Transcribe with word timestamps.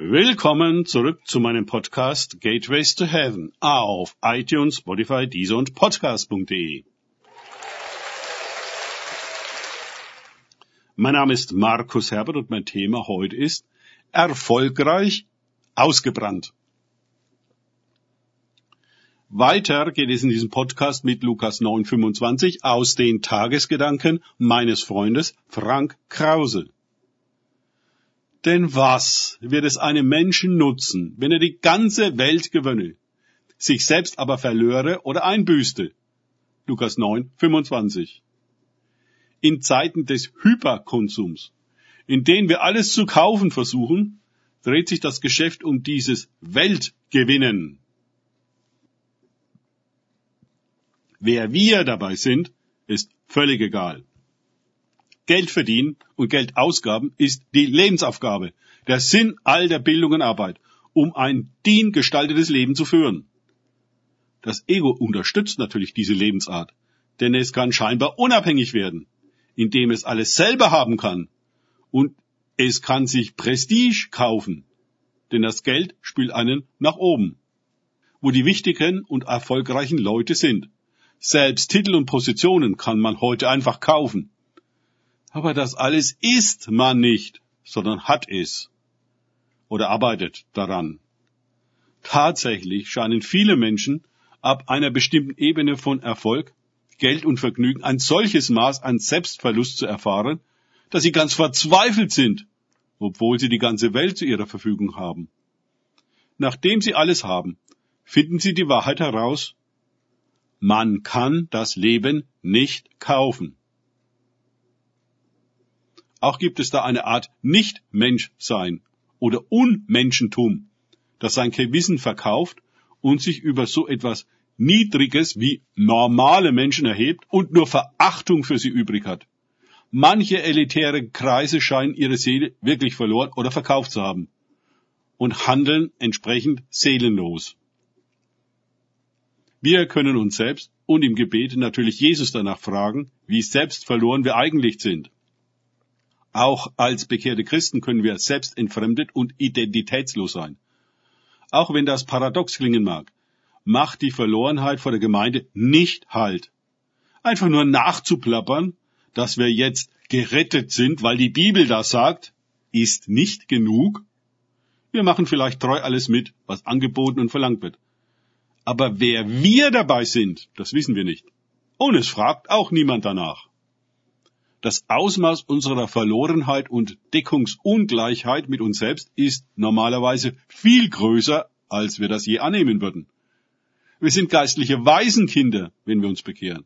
Willkommen 0.00 0.86
zurück 0.86 1.26
zu 1.26 1.40
meinem 1.40 1.66
Podcast 1.66 2.40
Gateways 2.40 2.94
to 2.94 3.04
Heaven 3.04 3.50
auf 3.58 4.14
iTunes, 4.22 4.76
Spotify, 4.76 5.26
Deezer 5.26 5.56
und 5.56 5.74
Podcast.de. 5.74 6.84
Mein 10.94 11.14
Name 11.14 11.32
ist 11.32 11.52
Markus 11.52 12.12
Herbert 12.12 12.36
und 12.36 12.48
mein 12.48 12.64
Thema 12.64 13.08
heute 13.08 13.34
ist 13.34 13.66
erfolgreich 14.12 15.26
ausgebrannt. 15.74 16.54
Weiter 19.30 19.90
geht 19.90 20.10
es 20.10 20.22
in 20.22 20.28
diesem 20.28 20.48
Podcast 20.48 21.04
mit 21.04 21.24
Lukas 21.24 21.60
9,25 21.60 22.58
aus 22.62 22.94
den 22.94 23.20
Tagesgedanken 23.20 24.22
meines 24.38 24.84
Freundes 24.84 25.34
Frank 25.48 25.96
Krause. 26.08 26.70
Denn 28.44 28.74
was 28.74 29.38
wird 29.40 29.64
es 29.64 29.76
einem 29.76 30.08
Menschen 30.08 30.56
nutzen, 30.56 31.14
wenn 31.16 31.32
er 31.32 31.40
die 31.40 31.58
ganze 31.60 32.18
Welt 32.18 32.52
gewönne, 32.52 32.94
sich 33.56 33.84
selbst 33.84 34.18
aber 34.18 34.38
verlöre 34.38 35.02
oder 35.02 35.24
einbüßte? 35.24 35.92
Lukas 36.66 36.98
9, 36.98 37.30
25. 37.36 38.22
In 39.40 39.60
Zeiten 39.60 40.04
des 40.04 40.32
Hyperkonsums, 40.42 41.52
in 42.06 42.24
denen 42.24 42.48
wir 42.48 42.62
alles 42.62 42.92
zu 42.92 43.06
kaufen 43.06 43.50
versuchen, 43.50 44.20
dreht 44.62 44.88
sich 44.88 45.00
das 45.00 45.20
Geschäft 45.20 45.64
um 45.64 45.82
dieses 45.82 46.28
Weltgewinnen. 46.40 47.78
Wer 51.20 51.52
wir 51.52 51.84
dabei 51.84 52.14
sind, 52.14 52.52
ist 52.86 53.10
völlig 53.26 53.60
egal. 53.60 54.04
Geld 55.28 55.50
verdienen 55.50 55.96
und 56.16 56.30
Geld 56.30 56.56
ausgaben 56.56 57.12
ist 57.18 57.42
die 57.54 57.66
Lebensaufgabe, 57.66 58.54
der 58.86 58.98
Sinn 58.98 59.36
all 59.44 59.68
der 59.68 59.78
Bildung 59.78 60.12
und 60.12 60.22
Arbeit, 60.22 60.58
um 60.94 61.14
ein 61.14 61.50
diengestaltetes 61.66 62.48
Leben 62.48 62.74
zu 62.74 62.86
führen. 62.86 63.26
Das 64.40 64.64
Ego 64.66 64.88
unterstützt 64.90 65.58
natürlich 65.58 65.92
diese 65.92 66.14
Lebensart, 66.14 66.72
denn 67.20 67.34
es 67.34 67.52
kann 67.52 67.72
scheinbar 67.72 68.18
unabhängig 68.18 68.72
werden, 68.72 69.06
indem 69.54 69.90
es 69.90 70.04
alles 70.04 70.34
selber 70.34 70.70
haben 70.70 70.96
kann 70.96 71.28
und 71.90 72.16
es 72.56 72.80
kann 72.80 73.06
sich 73.06 73.36
Prestige 73.36 74.08
kaufen, 74.10 74.64
denn 75.30 75.42
das 75.42 75.62
Geld 75.62 75.94
spült 76.00 76.30
einen 76.30 76.66
nach 76.78 76.96
oben, 76.96 77.36
wo 78.22 78.30
die 78.30 78.46
wichtigen 78.46 79.04
und 79.04 79.24
erfolgreichen 79.24 79.98
Leute 79.98 80.34
sind. 80.34 80.70
Selbst 81.18 81.70
Titel 81.70 81.94
und 81.94 82.06
Positionen 82.06 82.78
kann 82.78 82.98
man 82.98 83.20
heute 83.20 83.50
einfach 83.50 83.80
kaufen. 83.80 84.30
Aber 85.30 85.54
das 85.54 85.74
alles 85.74 86.16
ist 86.20 86.70
man 86.70 87.00
nicht, 87.00 87.40
sondern 87.64 88.04
hat 88.04 88.28
es 88.28 88.70
oder 89.68 89.90
arbeitet 89.90 90.46
daran. 90.54 90.98
Tatsächlich 92.02 92.88
scheinen 92.88 93.20
viele 93.20 93.56
Menschen 93.56 94.04
ab 94.40 94.64
einer 94.68 94.90
bestimmten 94.90 95.34
Ebene 95.36 95.76
von 95.76 96.00
Erfolg, 96.00 96.54
Geld 96.96 97.24
und 97.24 97.38
Vergnügen 97.38 97.84
ein 97.84 97.98
solches 97.98 98.48
Maß 98.48 98.82
an 98.82 98.98
Selbstverlust 98.98 99.76
zu 99.76 99.86
erfahren, 99.86 100.40
dass 100.90 101.02
sie 101.02 101.12
ganz 101.12 101.34
verzweifelt 101.34 102.12
sind, 102.12 102.46
obwohl 102.98 103.38
sie 103.38 103.48
die 103.48 103.58
ganze 103.58 103.92
Welt 103.94 104.16
zu 104.16 104.24
ihrer 104.24 104.46
Verfügung 104.46 104.96
haben. 104.96 105.28
Nachdem 106.38 106.80
sie 106.80 106.94
alles 106.94 107.24
haben, 107.24 107.58
finden 108.04 108.38
sie 108.38 108.54
die 108.54 108.68
Wahrheit 108.68 109.00
heraus, 109.00 109.54
man 110.60 111.02
kann 111.02 111.46
das 111.50 111.76
Leben 111.76 112.24
nicht 112.42 112.98
kaufen. 112.98 113.57
Auch 116.20 116.38
gibt 116.38 116.60
es 116.60 116.70
da 116.70 116.82
eine 116.82 117.04
Art 117.04 117.30
Nicht-Menschsein 117.42 118.80
oder 119.18 119.50
Unmenschentum, 119.50 120.68
das 121.18 121.34
sein 121.34 121.50
Gewissen 121.50 121.98
verkauft 121.98 122.58
und 123.00 123.20
sich 123.22 123.40
über 123.40 123.66
so 123.66 123.86
etwas 123.86 124.26
Niedriges 124.56 125.38
wie 125.38 125.62
normale 125.76 126.50
Menschen 126.50 126.86
erhebt 126.86 127.24
und 127.28 127.52
nur 127.52 127.66
Verachtung 127.66 128.42
für 128.42 128.58
sie 128.58 128.68
übrig 128.68 129.06
hat. 129.06 129.26
Manche 129.90 130.42
elitäre 130.42 131.08
Kreise 131.08 131.60
scheinen 131.60 131.94
ihre 131.94 132.16
Seele 132.16 132.54
wirklich 132.60 132.94
verloren 132.96 133.30
oder 133.36 133.50
verkauft 133.50 133.92
zu 133.92 134.02
haben 134.02 134.28
und 135.16 135.46
handeln 135.46 135.92
entsprechend 135.98 136.62
seelenlos. 136.70 137.56
Wir 139.60 139.86
können 139.86 140.16
uns 140.16 140.36
selbst 140.36 140.70
und 140.86 141.02
im 141.02 141.14
Gebet 141.14 141.56
natürlich 141.56 142.00
Jesus 142.00 142.32
danach 142.32 142.58
fragen, 142.58 143.10
wie 143.26 143.42
selbst 143.42 143.86
verloren 143.86 144.24
wir 144.24 144.36
eigentlich 144.36 144.80
sind. 144.80 145.10
Auch 146.38 146.70
als 146.76 147.04
bekehrte 147.06 147.42
Christen 147.42 147.80
können 147.80 148.04
wir 148.04 148.16
selbst 148.20 148.56
entfremdet 148.56 149.10
und 149.12 149.34
identitätslos 149.38 150.30
sein. 150.30 150.56
Auch 151.50 151.74
wenn 151.74 151.84
das 151.84 152.04
paradox 152.04 152.58
klingen 152.58 152.84
mag, 152.84 153.10
macht 153.64 154.02
die 154.02 154.12
Verlorenheit 154.12 154.78
vor 154.78 154.92
der 154.92 155.00
Gemeinde 155.00 155.48
nicht 155.52 156.06
Halt. 156.10 156.52
Einfach 157.24 157.48
nur 157.48 157.64
nachzuplappern, 157.64 158.74
dass 159.14 159.36
wir 159.36 159.50
jetzt 159.50 159.90
gerettet 160.08 160.70
sind, 160.70 161.02
weil 161.02 161.16
die 161.16 161.28
Bibel 161.28 161.66
das 161.66 161.88
sagt, 161.88 162.32
ist 162.70 163.08
nicht 163.08 163.48
genug. 163.48 164.04
Wir 164.92 165.02
machen 165.02 165.26
vielleicht 165.26 165.58
treu 165.58 165.80
alles 165.80 166.08
mit, 166.08 166.34
was 166.46 166.64
angeboten 166.64 167.18
und 167.18 167.30
verlangt 167.30 167.62
wird. 167.62 167.78
Aber 168.64 169.00
wer 169.00 169.28
wir 169.28 169.72
dabei 169.72 170.04
sind, 170.04 170.48
das 170.54 170.72
wissen 170.72 170.94
wir 170.94 171.02
nicht. 171.02 171.26
Und 171.78 171.96
es 171.96 172.06
fragt 172.06 172.48
auch 172.48 172.70
niemand 172.70 173.04
danach. 173.04 173.47
Das 174.60 174.84
Ausmaß 174.88 175.42
unserer 175.42 175.86
Verlorenheit 175.86 176.68
und 176.68 176.98
Deckungsungleichheit 177.14 178.48
mit 178.48 178.60
uns 178.60 178.78
selbst 178.78 179.12
ist 179.14 179.44
normalerweise 179.54 180.34
viel 180.48 180.90
größer, 180.90 181.48
als 181.68 182.00
wir 182.00 182.08
das 182.08 182.26
je 182.26 182.40
annehmen 182.40 182.80
würden. 182.80 183.06
Wir 184.00 184.10
sind 184.10 184.30
geistliche 184.30 184.84
Waisenkinder, 184.84 185.72
wenn 185.84 186.02
wir 186.02 186.08
uns 186.08 186.22
bekehren. 186.22 186.64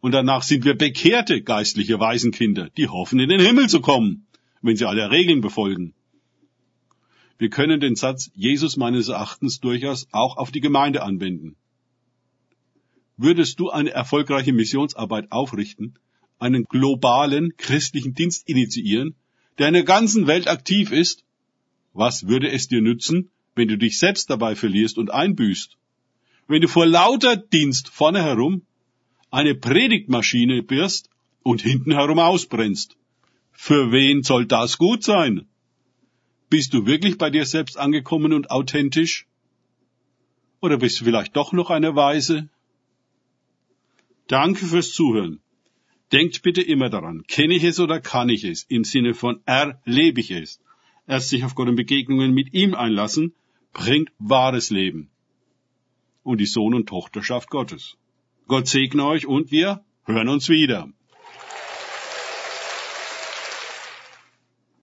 Und 0.00 0.12
danach 0.12 0.42
sind 0.42 0.64
wir 0.64 0.76
bekehrte 0.76 1.42
geistliche 1.42 2.00
Waisenkinder, 2.00 2.70
die 2.70 2.88
hoffen, 2.88 3.18
in 3.20 3.28
den 3.28 3.40
Himmel 3.40 3.68
zu 3.68 3.80
kommen, 3.80 4.26
wenn 4.62 4.76
sie 4.76 4.86
alle 4.86 5.10
Regeln 5.10 5.40
befolgen. 5.40 5.94
Wir 7.36 7.50
können 7.50 7.80
den 7.80 7.94
Satz 7.94 8.30
Jesus 8.34 8.76
meines 8.76 9.08
Erachtens 9.08 9.60
durchaus 9.60 10.08
auch 10.12 10.36
auf 10.36 10.50
die 10.50 10.60
Gemeinde 10.60 11.02
anwenden. 11.02 11.56
Würdest 13.16 13.60
du 13.60 13.70
eine 13.70 13.90
erfolgreiche 13.90 14.52
Missionsarbeit 14.52 15.30
aufrichten, 15.30 15.98
einen 16.38 16.64
globalen 16.64 17.56
christlichen 17.56 18.14
Dienst 18.14 18.48
initiieren, 18.48 19.14
der 19.58 19.68
in 19.68 19.74
der 19.74 19.84
ganzen 19.84 20.26
Welt 20.26 20.48
aktiv 20.48 20.92
ist, 20.92 21.24
was 21.92 22.28
würde 22.28 22.50
es 22.50 22.68
dir 22.68 22.80
nützen, 22.80 23.30
wenn 23.54 23.68
du 23.68 23.76
dich 23.76 23.98
selbst 23.98 24.30
dabei 24.30 24.54
verlierst 24.54 24.98
und 24.98 25.10
einbüßt? 25.10 25.76
Wenn 26.46 26.62
du 26.62 26.68
vor 26.68 26.86
lauter 26.86 27.36
Dienst 27.36 27.88
vorne 27.88 28.22
herum 28.22 28.62
eine 29.30 29.54
Predigtmaschine 29.54 30.62
bist 30.62 31.10
und 31.42 31.62
hinten 31.62 31.92
herum 31.92 32.18
ausbrennst. 32.18 32.96
Für 33.52 33.92
wen 33.92 34.22
soll 34.22 34.46
das 34.46 34.78
gut 34.78 35.02
sein? 35.02 35.46
Bist 36.48 36.72
du 36.72 36.86
wirklich 36.86 37.18
bei 37.18 37.30
dir 37.30 37.44
selbst 37.44 37.76
angekommen 37.76 38.32
und 38.32 38.50
authentisch? 38.50 39.26
Oder 40.60 40.78
bist 40.78 41.00
du 41.00 41.04
vielleicht 41.04 41.36
doch 41.36 41.52
noch 41.52 41.70
eine 41.70 41.94
Weise? 41.94 42.48
Danke 44.28 44.66
fürs 44.66 44.92
Zuhören. 44.92 45.40
Denkt 46.12 46.42
bitte 46.42 46.62
immer 46.62 46.88
daran, 46.88 47.22
kenne 47.28 47.54
ich 47.54 47.64
es 47.64 47.80
oder 47.80 48.00
kann 48.00 48.28
ich 48.28 48.44
es, 48.44 48.64
im 48.68 48.84
Sinne 48.84 49.14
von 49.14 49.40
erlebe 49.44 50.20
ich 50.20 50.30
es. 50.30 50.60
Erst 51.06 51.28
sich 51.28 51.44
auf 51.44 51.54
Gott 51.54 51.68
und 51.68 51.76
Begegnungen 51.76 52.32
mit 52.32 52.54
ihm 52.54 52.74
einlassen, 52.74 53.34
bringt 53.72 54.10
wahres 54.18 54.70
Leben 54.70 55.10
und 56.22 56.38
die 56.38 56.46
Sohn- 56.46 56.74
und 56.74 56.88
Tochterschaft 56.88 57.50
Gottes. 57.50 57.96
Gott 58.46 58.68
segne 58.68 59.04
euch 59.04 59.26
und 59.26 59.50
wir 59.50 59.84
hören 60.04 60.28
uns 60.28 60.48
wieder. 60.48 60.90